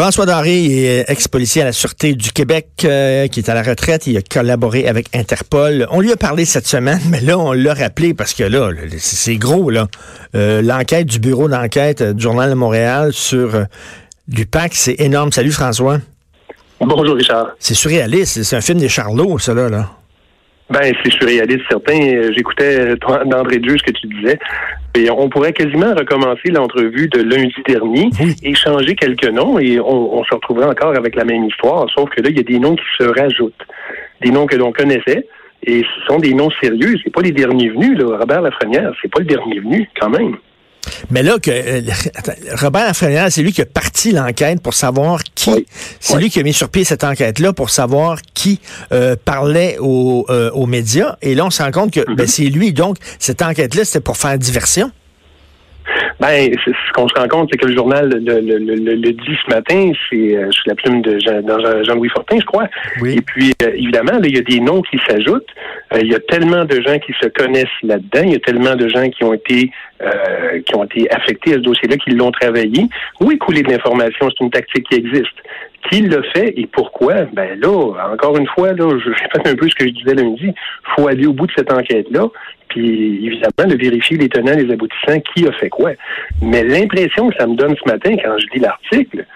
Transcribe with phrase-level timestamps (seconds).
[0.00, 4.06] François Daré est ex-policier à la Sûreté du Québec, euh, qui est à la retraite.
[4.06, 5.88] Il a collaboré avec Interpol.
[5.90, 9.34] On lui a parlé cette semaine, mais là, on l'a rappelé parce que là, c'est
[9.34, 9.88] gros, là.
[10.36, 13.64] Euh, l'enquête du bureau d'enquête du Journal de Montréal sur euh,
[14.32, 15.32] l'UPAC, c'est énorme.
[15.32, 15.98] Salut, François.
[16.80, 17.48] Bonjour, Richard.
[17.58, 18.44] C'est surréaliste.
[18.44, 19.68] C'est un film des Charlots, ça, là.
[19.68, 19.90] là.
[20.70, 21.98] Ben, c'est surréaliste, certain.
[22.36, 22.94] J'écoutais
[23.26, 24.38] d'André Dieu ce que tu disais.
[24.98, 28.10] Et on pourrait quasiment recommencer l'entrevue de lundi dernier
[28.42, 32.20] et changer quelques noms et on, se retrouverait encore avec la même histoire, sauf que
[32.20, 33.54] là, il y a des noms qui se rajoutent.
[34.20, 35.24] Des noms que l'on connaissait
[35.62, 36.96] et ce sont des noms sérieux.
[37.04, 38.18] C'est pas les derniers venus, là.
[38.18, 40.36] Robert Lafrenière, c'est pas le dernier venu, quand même.
[41.10, 41.80] Mais là, que euh,
[42.60, 45.66] Robert Lafrenière, c'est lui qui a parti l'enquête pour savoir qui.
[46.00, 48.60] C'est lui qui a mis sur pied cette enquête-là pour savoir qui
[48.92, 51.16] euh, parlait aux, euh, aux, médias.
[51.22, 52.26] Et là, on se rend compte que ben, mm-hmm.
[52.26, 52.72] c'est lui.
[52.72, 54.90] Donc, cette enquête-là, c'était pour faire diversion.
[56.20, 59.38] Ben, ce qu'on se rend compte, c'est que le journal le, le, le, le dit
[59.46, 62.68] ce matin, c'est euh, sous la plume de Jean-Louis Fortin, je crois.
[63.06, 65.48] Et puis, euh, évidemment, il y a des noms qui s'ajoutent.
[65.94, 68.22] Euh, il y a tellement de gens qui se connaissent là-dedans.
[68.24, 69.70] Il y a tellement de gens qui ont été
[70.64, 72.86] qui ont été affectés à ce dossier-là, qui l'ont travaillé.
[73.20, 75.34] Où écouler de l'information, c'est une tactique qui existe.
[75.90, 77.24] Qui le fait et pourquoi?
[77.32, 80.46] Ben là, encore une fois, là, je répète un peu ce que je disais lundi.
[80.48, 80.54] Il
[80.96, 82.28] faut aller au bout de cette enquête-là
[82.68, 85.92] puis évidemment de vérifier les tenants, les aboutissants, qui a fait quoi.
[86.40, 89.26] Mais l'impression que ça me donne ce matin quand je lis l'article,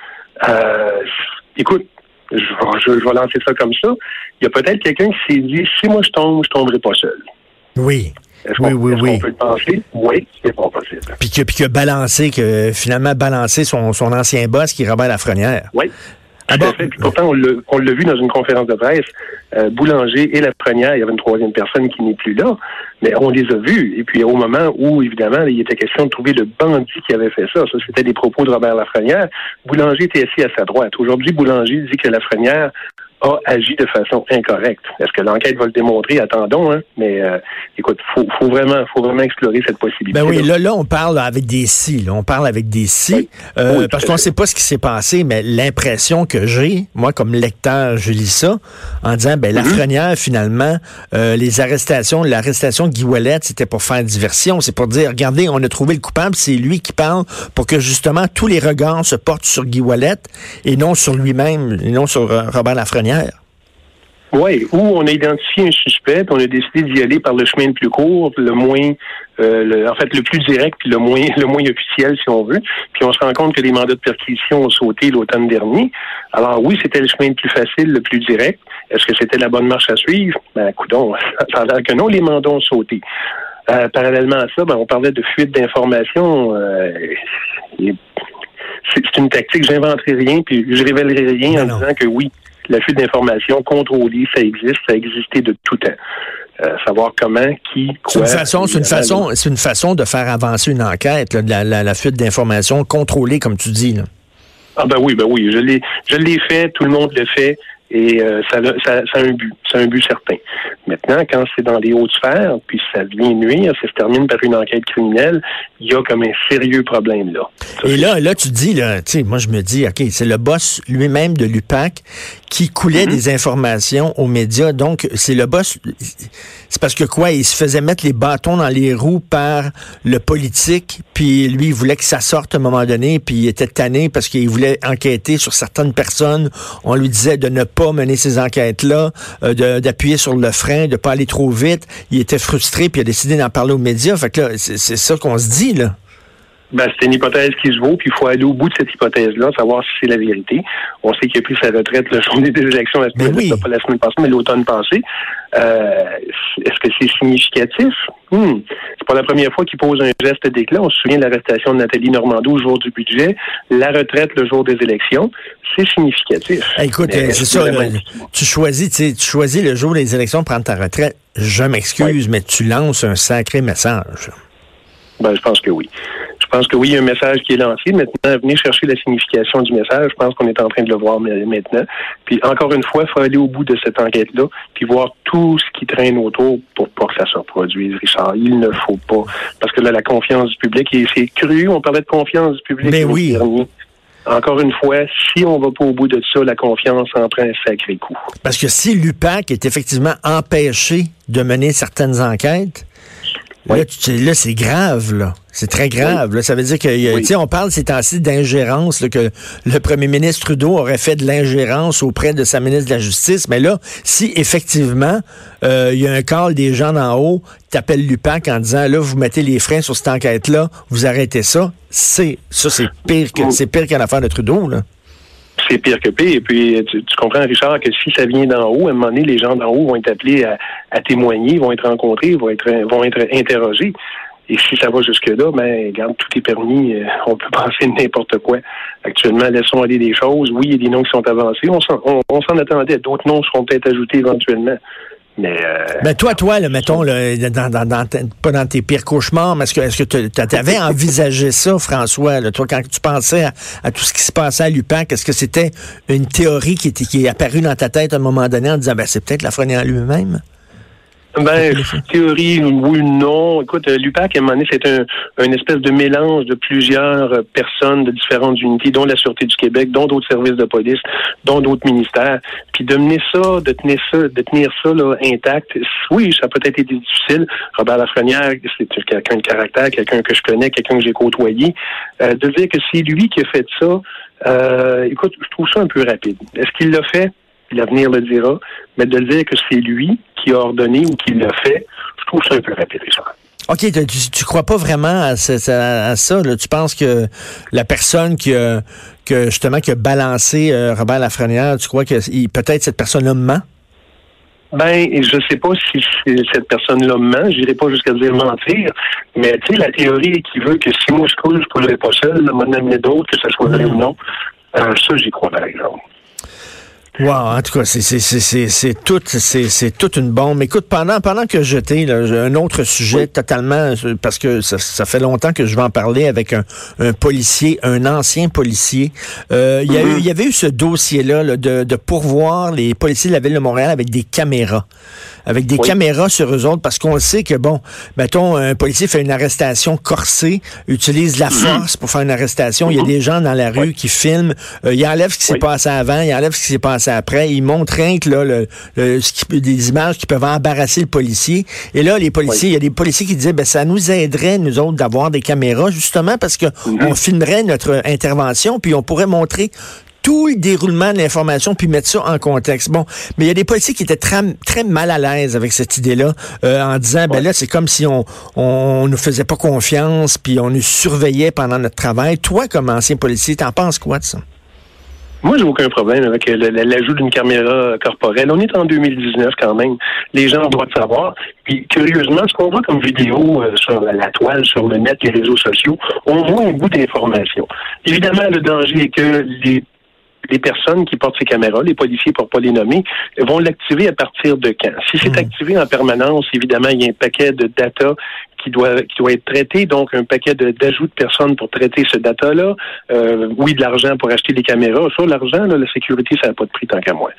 [0.49, 1.01] euh,
[1.57, 1.87] écoute,
[2.31, 3.89] je, je, vais lancer ça comme ça.
[4.41, 6.95] Il y a peut-être quelqu'un qui s'est dit si moi je tombe, je tomberai pas
[6.95, 7.23] seul.
[7.77, 8.13] Oui.
[8.59, 9.11] Oui, oui, oui.
[9.15, 9.83] On peut le penser?
[9.93, 11.01] Oui, c'est pas possible.
[11.21, 15.07] Puis que, puis que balancé, que finalement balancé son, son ancien boss qui est Robert
[15.07, 15.71] Lafrenière.
[15.73, 15.93] Oui.
[16.49, 16.57] Ah
[17.01, 19.07] pourtant, on l'a vu dans une conférence de presse.
[19.55, 22.57] Euh, Boulanger et la première, il y avait une troisième personne qui n'est plus là,
[23.03, 23.95] mais on les a vus.
[23.97, 27.31] Et puis, au moment où, évidemment, il était question de trouver le bandit qui avait
[27.31, 29.29] fait ça, ça, c'était des propos de Robert Lafrenière.
[29.67, 30.93] Boulanger était assis à sa droite.
[30.99, 32.71] Aujourd'hui, Boulanger dit que Lafrenière
[33.23, 34.85] a agi de façon incorrecte.
[34.99, 36.19] Est-ce que l'enquête va le démontrer?
[36.19, 36.81] Attendons, hein?
[36.97, 37.39] Mais euh,
[37.79, 40.19] écoute, faut, faut vraiment, faut vraiment explorer cette possibilité.
[40.19, 43.29] Ben oui, là, là, on parle avec des si, on parle avec des si,
[43.59, 47.13] euh, parce qu'on ne sait pas ce qui s'est passé, mais l'impression que j'ai, moi,
[47.13, 48.59] comme lecteur, je lis ça
[49.03, 50.77] en disant, ben la mm finalement,
[51.15, 55.49] euh, les arrestations, l'arrestation de Guy Wallet, c'était pour faire diversion, c'est pour dire, regardez,
[55.49, 59.05] on a trouvé le coupable, c'est lui qui parle pour que justement tous les regards
[59.05, 60.17] se portent sur Guy Wallet
[60.65, 63.12] et non sur lui-même, et non sur Robert Lafrenière.
[64.33, 67.45] Oui, où on a identifié un suspect, puis on a décidé d'y aller par le
[67.45, 68.93] chemin le plus court, le moins,
[69.41, 72.61] euh, en fait, le plus direct, puis le moins, le moins officiel, si on veut.
[72.95, 75.93] Puis on se rend compte que les mandats de perquisition ont sauté l'automne dernier.
[76.33, 78.59] Alors oui, c'était le chemin le plus facile, le plus direct.
[78.91, 80.41] Est-ce que c'était la bonne marche à suivre?
[80.55, 81.13] Ben, coudons,
[81.55, 83.03] ça a l'air que non, les mandats ont sauté.
[83.71, 86.55] Euh, parallèlement à ça, ben, on parlait de fuite d'informations.
[86.55, 86.91] Euh,
[87.79, 92.31] c'est une tactique, j'inventerai rien, puis je révélerai rien en disant que oui,
[92.69, 95.93] la fuite d'informations contrôlée, ça existe, ça a existé de tout temps.
[96.61, 98.25] Euh, savoir comment, qui, quoi.
[98.27, 101.65] C'est une façon, c'est une façon, c'est une façon de faire avancer une enquête, la,
[101.65, 103.97] la, fuite d'informations contrôlée, comme tu dis.
[104.77, 107.59] Ah ben oui, ben oui, je l'ai, je l'ai fait, tout le monde le fait.
[107.91, 110.37] Et euh, ça, ça, ça, a un but, c'est un but certain.
[110.87, 114.39] Maintenant, quand c'est dans les hautes sphères, puis ça vient nuire, ça se termine par
[114.43, 115.41] une enquête criminelle,
[115.79, 117.49] il y a comme un sérieux problème là.
[117.85, 120.39] Et là, là, tu dis, là, tu sais, moi je me dis, OK, c'est le
[120.39, 122.03] boss lui-même de l'UPAC
[122.51, 123.11] qui coulait mm-hmm.
[123.11, 124.73] des informations aux médias.
[124.73, 125.79] Donc, c'est le boss.
[126.73, 127.33] C'est parce que quoi?
[127.33, 129.65] Il se faisait mettre les bâtons dans les roues par
[130.05, 133.47] le politique, puis lui, il voulait que ça sorte à un moment donné, puis il
[133.47, 136.49] était tanné parce qu'il voulait enquêter sur certaines personnes.
[136.83, 139.11] On lui disait de ne pas mener ces enquêtes-là,
[139.43, 141.87] euh, d'appuyer sur le frein, de pas aller trop vite.
[142.11, 144.17] Il était frustré, puis il a décidé d'en parler aux médias.
[144.17, 145.97] Fait que là, c'est ça qu'on se dit, là.
[146.73, 148.93] Ben, c'est une hypothèse qui se vaut, puis il faut aller au bout de cette
[148.95, 150.63] hypothèse-là, savoir si c'est la vérité.
[151.03, 153.53] On sait qu'il a pris sa retraite le journée des élections la semaine, oui.
[153.63, 155.03] pas la semaine passée, mais l'automne passé.
[155.55, 156.19] Euh,
[156.65, 157.93] Est-ce que c'est significatif?
[158.31, 158.61] Hmm.
[158.99, 160.81] C'est pas la première fois qu'il pose un geste d'éclat.
[160.81, 163.37] On se souvient de l'arrestation de Nathalie Normando au jour du budget,
[163.69, 165.31] la retraite le jour des élections.
[165.77, 166.65] C'est significatif.
[166.79, 167.65] écoute, c'est ça.
[168.33, 171.17] tu choisis, tu choisis le jour des élections de prendre ta retraite.
[171.37, 174.31] Je m'excuse, mais tu lances un sacré message.
[175.21, 175.89] Ben, je pense que oui
[176.53, 177.93] pense que oui, il y a un message qui est lancé.
[177.93, 180.09] Maintenant, venez chercher la signification du message.
[180.11, 181.85] Je pense qu'on est en train de le voir maintenant.
[182.27, 184.45] Puis encore une fois, il faut aller au bout de cette enquête-là,
[184.75, 188.37] puis voir tout ce qui traîne autour pour pas que ça se reproduise, Richard.
[188.37, 189.25] Il ne faut pas.
[189.61, 192.63] Parce que là, la confiance du public, et c'est cru, on parlait de confiance du
[192.63, 192.91] public.
[192.91, 193.37] Mais oui.
[194.25, 194.99] Encore une fois,
[195.35, 198.17] si on va pas au bout de ça, la confiance en prend un sacré coup.
[198.45, 202.87] Parce que si l'UPAC est effectivement empêché de mener certaines enquêtes,
[203.67, 205.35] Là, c'est grave, là.
[205.53, 206.35] C'est très grave.
[206.35, 206.43] Là.
[206.43, 209.31] Ça veut dire que, tu sais, on parle ces temps-ci d'ingérence, que
[209.65, 213.49] le premier ministre Trudeau aurait fait de l'ingérence auprès de sa ministre de la Justice.
[213.49, 215.21] Mais là, si effectivement,
[215.63, 218.89] euh, il y a un call des gens d'en haut qui appellent l'UPAC en disant,
[218.89, 223.33] là, vous mettez les freins sur cette enquête-là, vous arrêtez ça, c'est, ça, c'est pire
[223.33, 224.83] que, c'est pire qu'une affaire de Trudeau, là
[225.73, 226.37] c'est pire que pire.
[226.37, 229.23] Et puis, tu, comprends, Richard, que si ça vient d'en haut, à un moment donné,
[229.23, 232.69] les gens d'en haut vont être appelés à, témoigner, vont être rencontrés, vont être,
[233.33, 233.93] interrogés.
[234.49, 236.95] Et si ça va jusque-là, ben, regarde, tout est permis.
[236.95, 238.59] Euh, on peut penser n'importe quoi.
[239.05, 240.51] Actuellement, laissons aller des choses.
[240.51, 241.69] Oui, il y a des noms qui sont avancés.
[241.71, 242.99] On s'en attendait.
[242.99, 244.77] D'autres noms seront peut-être ajoutés éventuellement.
[245.39, 248.07] Mais, euh, ben toi, toi, là, mettons, là, dans, dans, dans,
[248.43, 252.41] pas dans tes pires cauchemars, mais est-ce que est-ce que tu avais envisagé ça, François,
[252.41, 253.49] là, toi, quand tu pensais
[253.83, 255.71] à, tout ce qui se passait à l'UPAC, est-ce que c'était
[256.09, 258.77] une théorie qui, était, qui est apparue dans ta tête à un moment donné en
[258.77, 260.43] disant ben c'est peut-être la en lui-même?
[261.39, 261.75] Ben,
[262.11, 263.63] théorie, oui, non.
[263.63, 265.07] Écoute, euh, l'UPAC, à un moment donné, c'est un,
[265.43, 269.57] une espèce de mélange de plusieurs euh, personnes de différentes unités, dont la Sûreté du
[269.57, 271.01] Québec, dont d'autres services de police,
[271.45, 272.39] dont d'autres ministères.
[272.75, 275.79] Puis de mener ça, de tenir ça, de tenir ça là, intact,
[276.11, 277.47] oui, ça a peut-être été difficile.
[277.79, 281.75] Robert Lafrenière, c'est quelqu'un de caractère, quelqu'un que je connais, quelqu'un que j'ai côtoyé.
[282.21, 284.01] Euh, de dire que c'est lui qui a fait ça,
[284.47, 286.37] euh, écoute, je trouve ça un peu rapide.
[286.55, 287.31] Est-ce qu'il l'a fait?
[287.73, 288.59] L'avenir le dira.
[288.99, 291.87] Mais de dire que c'est lui qui a ordonné ou qui l'a fait,
[292.21, 293.01] je trouve ça un peu rapide,
[293.69, 296.43] OK, tu, tu crois pas vraiment à, ça.
[296.59, 297.27] Tu penses que
[297.71, 298.81] la personne qui a,
[299.25, 302.15] que justement qui a balancé euh, Robert Lafrenière, tu crois que
[302.49, 303.61] peut-être cette personne-là ment?
[304.73, 306.03] Ben, je sais pas si
[306.53, 308.91] cette personne-là ment, j'irai pas jusqu'à dire mentir,
[309.37, 312.11] mais tu sais, la théorie qui veut que si moi je coule, je coulerai pas
[312.13, 314.17] seul, m'en amener d'autres, que ce soit vrai ou non,
[314.79, 316.01] euh, ça, j'y crois par exemple.
[317.21, 320.63] Wow, en tout cas, c'est c'est tout, c'est toute une bombe.
[320.63, 323.93] Écoute, pendant pendant que j'étais un autre sujet totalement
[324.23, 326.65] parce que ça, ça, fait longtemps que je vais en parler avec un,
[326.99, 329.13] un policier, un ancien policier.
[329.51, 330.19] Euh, il mm-hmm.
[330.21, 333.55] il y avait eu ce dossier là, de, de pourvoir les policiers de la ville
[333.55, 334.87] de Montréal avec des caméras
[335.47, 337.81] avec des caméras sur eux autres, parce qu'on sait que, bon,
[338.17, 341.53] mettons, un policier fait une arrestation corsée, utilise la mhm.
[341.53, 342.91] force pour faire une arrestation.
[342.91, 343.09] Il y a mhm.
[343.09, 344.55] des gens dans la rue qui filment,
[344.85, 347.53] euh, il enlève ce qui s'est passé avant, il enlève ce qui s'est passé après,
[347.53, 348.69] il montre rien que là, le,
[349.51, 351.67] des images qui peuvent embarrasser le policier.
[351.95, 354.59] Et là, les policiers, il y a des policiers qui disaient, ben, ça nous aiderait,
[354.59, 357.07] nous autres, d'avoir des caméras, justement parce que mhm.
[357.09, 359.71] on filmerait notre intervention, puis on pourrait montrer
[360.23, 362.91] tout le déroulement de l'information puis mettre ça en contexte.
[362.91, 363.05] Bon,
[363.37, 365.99] mais il y a des policiers qui étaient très, très mal à l'aise avec cette
[365.99, 366.33] idée-là,
[366.65, 368.25] euh, en disant, ben là, c'est comme si on,
[368.57, 372.39] on nous faisait pas confiance puis on nous surveillait pendant notre travail.
[372.39, 374.39] Toi, comme ancien policier, t'en penses quoi de ça?
[375.43, 378.49] Moi, j'ai aucun problème avec l'ajout d'une caméra corporelle.
[378.53, 379.97] On est en 2019 quand même.
[380.33, 381.35] Les gens doivent savoir.
[381.65, 385.31] Puis, curieusement, ce qu'on voit comme vidéo euh, sur la toile, sur le net, les
[385.31, 387.67] réseaux sociaux, on voit un bout d'information.
[388.07, 389.83] Évidemment, le danger est que les
[390.51, 393.05] les personnes qui portent ces caméras, les policiers pour pas les nommer,
[393.39, 394.93] vont l'activer à partir de quand?
[395.11, 395.39] Si c'est hmm.
[395.39, 398.15] activé en permanence, évidemment, il y a un paquet de data
[398.63, 402.19] qui doit qui doit être traité, donc un paquet d'ajouts de, personnes pour traiter ce
[402.19, 402.75] data-là.
[403.11, 405.09] Euh, oui, de l'argent pour acheter des caméras.
[405.15, 407.31] Sur l'argent, la sécurité, ça n'a pas de prix tant qu'à moi.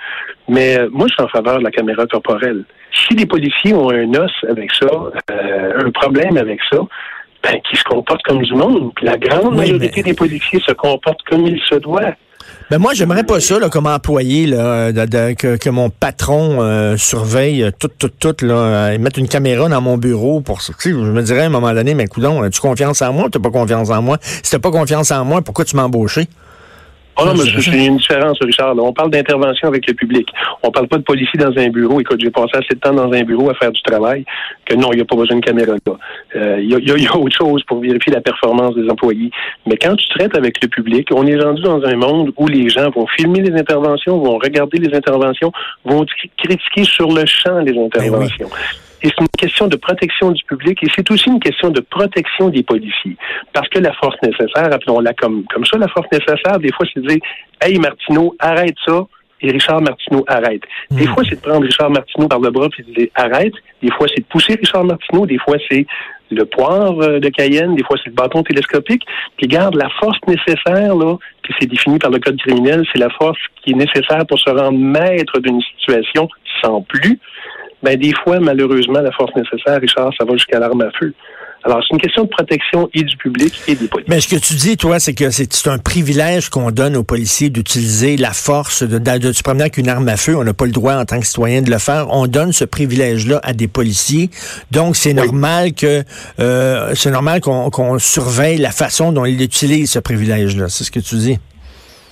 [0.48, 2.64] Mais euh, moi, je suis en faveur de la caméra corporelle.
[2.92, 4.88] Si les policiers ont un os avec ça,
[5.32, 6.80] euh, un problème avec ça,
[7.44, 8.92] ben, qui se comportent comme du monde.
[9.02, 12.14] la grande majorité des policiers se comportent comme il se doit.
[12.70, 17.90] Ben moi, j'aimerais pas ça là, comme employé, là, que, mon patron euh, surveille tout,
[17.98, 20.62] tout, tout, là, et mette une caméra dans mon bureau pour.
[20.62, 23.40] Je me dirais à un moment donné, mais coudon, as-tu confiance en moi ou t'as
[23.40, 24.18] pas confiance en moi?
[24.22, 25.84] Si t'as pas confiance en moi, pourquoi tu m'as
[27.16, 28.76] Ah non, mais c'est une différence, Richard.
[28.78, 30.28] On parle d'intervention avec le public.
[30.64, 32.00] On parle pas de policier dans un bureau.
[32.00, 34.26] Écoute, j'ai passé assez de temps dans un bureau à faire du travail
[34.66, 35.94] que non, il n'y a pas besoin de caméra là.
[36.36, 39.30] Euh, il y, a, autre chose pour vérifier la performance des employés.
[39.68, 42.70] Mais quand tu traites avec le public, on est rendu dans un monde où les
[42.70, 45.52] gens vont filmer les interventions, vont regarder les interventions,
[45.86, 46.06] vont
[46.38, 48.50] critiquer sur le champ les ben interventions.
[49.04, 52.50] Et c'est une question de protection du public et c'est aussi une question de protection
[52.50, 53.18] des policiers.
[53.52, 57.02] Parce que la force nécessaire, appelons-la comme, comme ça, la force nécessaire, des fois, c'est
[57.02, 57.20] de dire
[57.62, 59.06] Hey Martineau, arrête ça,
[59.44, 60.64] et Richard Martineau arrête.
[60.90, 61.08] Des hmm.
[61.08, 63.54] fois, c'est de prendre Richard Martineau par le bras et de dire arrête.
[63.82, 65.26] Des fois, c'est de pousser Richard Martineau.
[65.26, 65.86] Des fois, c'est
[66.32, 67.76] le poivre euh, de Cayenne.
[67.76, 69.04] Des fois, c'est le bâton télescopique.
[69.38, 73.10] Puis garde la force nécessaire, là, qui c'est défini par le code criminel, c'est la
[73.10, 76.30] force qui est nécessaire pour se rendre maître d'une situation
[76.62, 77.20] sans plus.
[77.84, 81.14] Ben, des fois, malheureusement, la force nécessaire, Richard, ça va jusqu'à l'arme à feu.
[81.66, 84.14] Alors, c'est une question de protection et du public et des policiers.
[84.14, 87.50] Mais ce que tu dis, toi, c'est que c'est un privilège qu'on donne aux policiers
[87.50, 90.36] d'utiliser la force, de, de, se promener avec une arme à feu.
[90.36, 92.08] On n'a pas le droit en tant que citoyen de le faire.
[92.10, 94.30] On donne ce privilège-là à des policiers.
[94.72, 96.04] Donc, c'est normal que
[96.42, 100.68] euh, c'est normal qu'on surveille la façon dont ils utilisent ce privilège-là.
[100.68, 101.40] C'est ce que tu dis.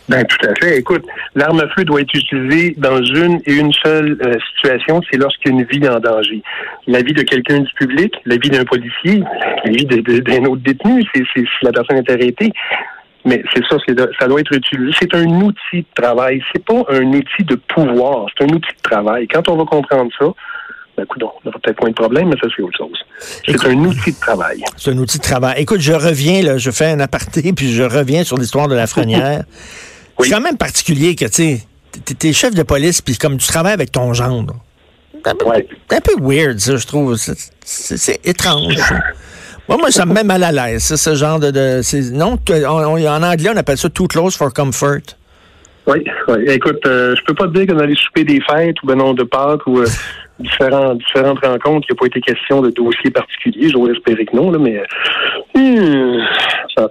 [0.09, 0.77] Ben, tout à fait.
[0.77, 1.05] Écoute,
[1.35, 5.53] l'arme à feu doit être utilisée dans une et une seule euh, situation, c'est lorsqu'il
[5.53, 6.41] y a une vie en danger.
[6.87, 9.23] La vie de quelqu'un du public, la vie d'un policier,
[9.63, 12.51] la vie d'un autre détenu, c'est si la personne est arrêtée.
[13.23, 13.77] Mais c'est ça,
[14.19, 14.91] ça doit être utilisé.
[14.99, 16.41] C'est un outil de travail.
[16.51, 18.25] C'est pas un outil de pouvoir.
[18.35, 19.27] C'est un outil de travail.
[19.27, 20.25] Quand on va comprendre ça,
[20.97, 22.99] ben, écoute, on aura peut-être moins de problèmes, mais ça, c'est autre chose.
[23.19, 24.63] C'est un outil de travail.
[24.75, 25.61] C'est un outil de travail.
[25.61, 28.87] Écoute, je reviens, là, je fais un aparté, puis je reviens sur l'histoire de la
[28.87, 29.43] Frenière.
[30.19, 31.59] C'est quand même particulier que, tu sais,
[32.23, 34.55] es chef de police, puis comme tu travailles avec ton gendre.
[35.23, 37.15] C'est un, peu weird, ça, je trouve.
[37.63, 38.75] C'est étrange.
[39.69, 41.51] moi, moi, ça me met mal à l'aise, ce genre de...
[41.51, 45.15] de non, en anglais, on appelle ça too close for comfort.
[45.87, 46.43] Oui, oui.
[46.47, 49.13] Écoute, euh, je peux pas te dire qu'on allait souper des fêtes ou ben non
[49.13, 49.87] de Pâques ou euh,
[50.39, 53.69] différents, différentes rencontres, il n'y a pas été question de dossier particulier.
[53.69, 54.83] J'aurais espéré que non, là, mais
[55.57, 56.19] euh,
[56.75, 56.89] ça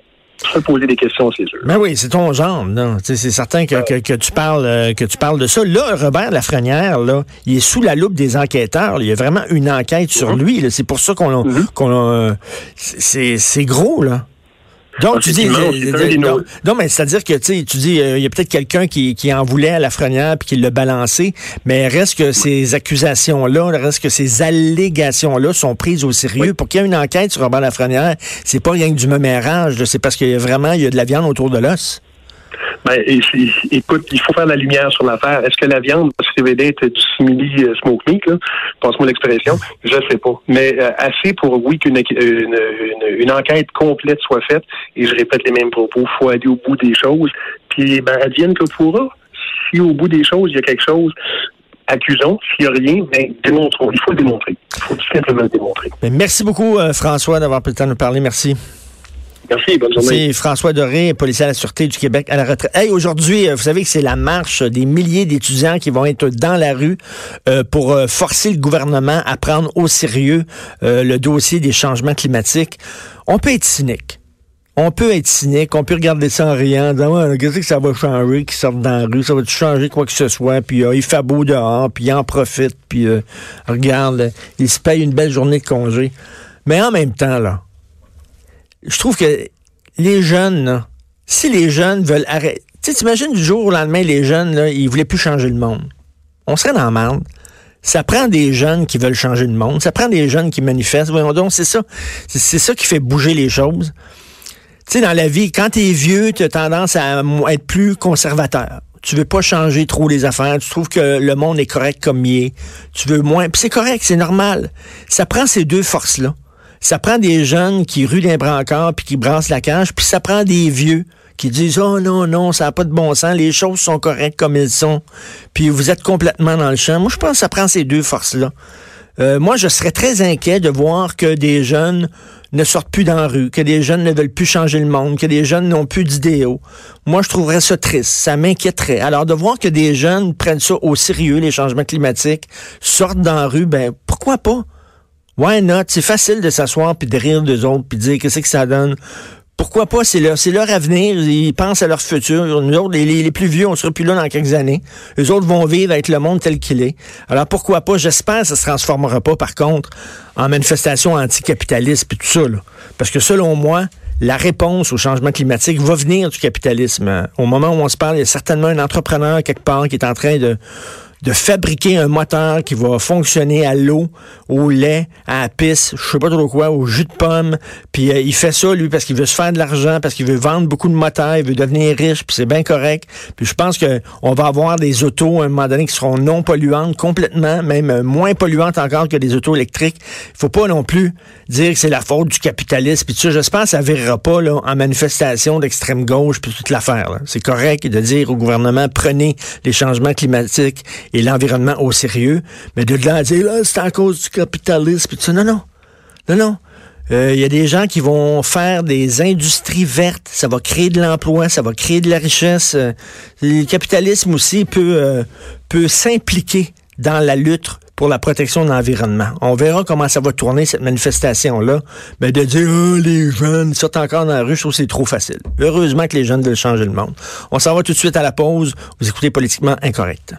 [0.55, 1.59] peux poser des questions, c'est sûr.
[1.65, 2.67] Ben oui, c'est ton genre.
[3.03, 5.63] C'est certain que, que, tu parles, euh, que tu parles de ça.
[5.65, 9.01] Là, Robert Lafrenière, là, il est sous la loupe des enquêteurs.
[9.01, 10.43] Il y a vraiment une enquête sur mhm.
[10.43, 10.71] lui.
[10.71, 11.67] C'est pour ça qu'on mhm.
[11.81, 12.35] euh,
[12.77, 14.27] c'est gros, là.
[15.01, 18.49] Donc, ah, tu dis, non, mais c'est-à-dire que tu dis, euh, il y a peut-être
[18.49, 21.33] quelqu'un qui, qui en voulait à la frenière puis qui l'a balancé,
[21.65, 26.55] mais reste que ces accusations-là, reste que ces allégations-là sont prises au sérieux.
[26.55, 29.83] Pour qu'il y ait une enquête sur Robert Lafrenière, c'est pas rien que du mémérage,
[29.85, 32.03] c'est parce qu'il y a vraiment, il y a de la viande autour de l'os.
[32.85, 33.03] Ben,
[33.71, 35.45] écoute, il faut faire la lumière sur l'affaire.
[35.45, 36.11] Est-ce que la viande
[36.41, 38.37] révéler être du simili euh, smoke meat, là?
[38.81, 39.59] Passe-moi l'expression.
[39.85, 40.41] Je sais pas.
[40.49, 44.65] Mais euh, assez pour, oui, qu'une une, enquête complète soit faite.
[44.97, 46.05] Et je répète les mêmes propos.
[46.19, 47.31] Faut aller au bout des choses.
[47.69, 49.09] Puis, ben, advienne que pourra.
[49.71, 51.13] Si au bout des choses, il y a quelque chose,
[51.87, 52.39] accusons.
[52.57, 53.91] S'il n'y a rien, ben, démontrons.
[53.93, 54.57] Il faut le démontrer.
[54.77, 55.91] Il faut tout simplement le démontrer.
[56.03, 58.21] Ben, merci beaucoup, euh, François, d'avoir pris le temps de nous parler.
[58.21, 58.57] Merci.
[59.51, 60.29] Merci, bonne journée.
[60.29, 62.71] C'est François Doré, policier à la Sûreté du Québec à la retraite.
[62.73, 66.29] Hey, aujourd'hui, euh, vous savez que c'est la marche des milliers d'étudiants qui vont être
[66.29, 66.99] dans la rue
[67.49, 70.45] euh, pour euh, forcer le gouvernement à prendre au sérieux
[70.83, 72.79] le dossier des changements climatiques.
[73.27, 74.21] On peut être cynique.
[74.77, 77.93] On peut être cynique, on peut regarder ça en riant, disant qu'est-ce que ça va
[77.93, 81.03] changer qu'ils sortent dans la rue, ça va changer quoi que ce soit, puis il
[81.03, 83.07] fait beau dehors, puis il en profite, puis
[83.67, 86.13] regarde, il se paye une belle journée de congé.
[86.67, 87.63] Mais en même temps, là,
[88.83, 89.49] je trouve que
[89.99, 90.85] les jeunes,
[91.27, 94.89] si les jeunes veulent arrêter, tu t'imagines du jour au lendemain, les jeunes, là, ils
[94.89, 95.83] voulaient plus changer le monde.
[96.47, 97.23] On serait dans la merde.
[97.83, 99.83] Ça prend des jeunes qui veulent changer le monde.
[99.83, 101.11] Ça prend des jeunes qui manifestent.
[101.11, 101.83] Voyons donc, c'est ça.
[102.27, 103.93] C'est ça qui fait bouger les choses.
[104.87, 107.97] Tu sais, dans la vie, quand tu es vieux, tu as tendance à être plus
[107.97, 108.81] conservateur.
[109.03, 110.59] Tu veux pas changer trop les affaires.
[110.59, 112.55] Tu trouves que le monde est correct comme il est.
[112.93, 113.49] Tu veux moins.
[113.49, 114.71] Puis c'est correct, c'est normal.
[115.09, 116.35] Ça prend ces deux forces-là.
[116.81, 120.19] Ça prend des jeunes qui ruent d'un brancard puis qui brassent la cage, puis ça
[120.19, 121.05] prend des vieux
[121.37, 124.39] qui disent oh non non ça n'a pas de bon sens les choses sont correctes
[124.39, 125.03] comme elles sont.
[125.55, 126.99] Puis vous êtes complètement dans le champ.
[126.99, 128.51] Moi je pense que ça prend ces deux forces là
[129.19, 132.09] euh, moi je serais très inquiet de voir que des jeunes
[132.53, 135.19] ne sortent plus dans la rue que des jeunes ne veulent plus changer le monde
[135.19, 136.61] que des jeunes n'ont plus d'idéaux.
[137.07, 138.11] Moi je trouverais ça triste.
[138.11, 139.01] Ça m'inquiéterait.
[139.01, 142.49] Alors de voir que des jeunes prennent ça au sérieux les changements climatiques
[142.81, 144.65] sortent dans la rue ben pourquoi pas?
[145.37, 145.85] Why not?
[145.89, 148.67] C'est facile de s'asseoir puis de rire d'eux autres puis de dire qu'est-ce que ça
[148.67, 148.97] donne.
[149.57, 150.05] Pourquoi pas?
[150.05, 151.17] C'est leur, leur avenir.
[151.17, 152.63] Ils pensent à leur futur.
[152.63, 154.83] Nous autres, les, plus vieux, on sera plus là dans quelques années.
[155.19, 156.97] Les autres vont vivre avec le monde tel qu'il est.
[157.29, 157.99] Alors pourquoi pas?
[157.99, 159.91] J'espère que ça se transformera pas, par contre,
[160.35, 162.41] en manifestation anticapitaliste puis tout ça.
[162.97, 163.85] Parce que selon moi,
[164.23, 167.29] la réponse au changement climatique va venir du capitalisme.
[167.37, 169.97] Au moment où on se parle, il y a certainement un entrepreneur quelque part qui
[169.97, 170.57] est en train de
[171.23, 174.09] de fabriquer un moteur qui va fonctionner à l'eau,
[174.49, 177.59] au lait, à la pisse, je sais pas trop quoi, au jus de pomme.
[177.93, 180.27] Puis euh, il fait ça, lui, parce qu'il veut se faire de l'argent, parce qu'il
[180.27, 183.05] veut vendre beaucoup de moteurs, il veut devenir riche, puis c'est bien correct.
[183.37, 186.43] Puis je pense qu'on va avoir des autos à un moment donné qui seront non
[186.43, 189.97] polluantes complètement, même euh, moins polluantes encore que des autos électriques.
[190.01, 191.13] Il faut pas non plus
[191.49, 193.05] dire que c'est la faute du capitalisme.
[193.05, 197.21] Puis ça, j'espère que ça verra pas là, en manifestation d'extrême gauche, puis toute l'affaire.
[197.27, 202.43] C'est correct de dire au gouvernement, prenez les changements climatiques et l'environnement au sérieux,
[202.77, 205.63] mais de là dire, là, c'est à cause du capitalisme, puis ça, non, non,
[206.29, 206.57] non, non.
[207.11, 210.29] Il euh, y a des gens qui vont faire des industries vertes.
[210.31, 212.77] Ça va créer de l'emploi, ça va créer de la richesse.
[212.77, 212.93] Euh,
[213.43, 215.25] le capitalisme aussi peut, euh,
[215.69, 219.31] peut s'impliquer dans la lutte pour la protection de l'environnement.
[219.41, 221.81] On verra comment ça va tourner, cette manifestation-là.
[222.21, 224.87] Mais de dire, oh, les jeunes sortent encore dans la rue, je trouve que c'est
[224.87, 225.41] trop facile.
[225.59, 227.15] Heureusement que les jeunes veulent changer le monde.
[227.51, 228.73] On s'en va tout de suite à la pause.
[229.01, 230.35] Vous écoutez Politiquement Incorrect.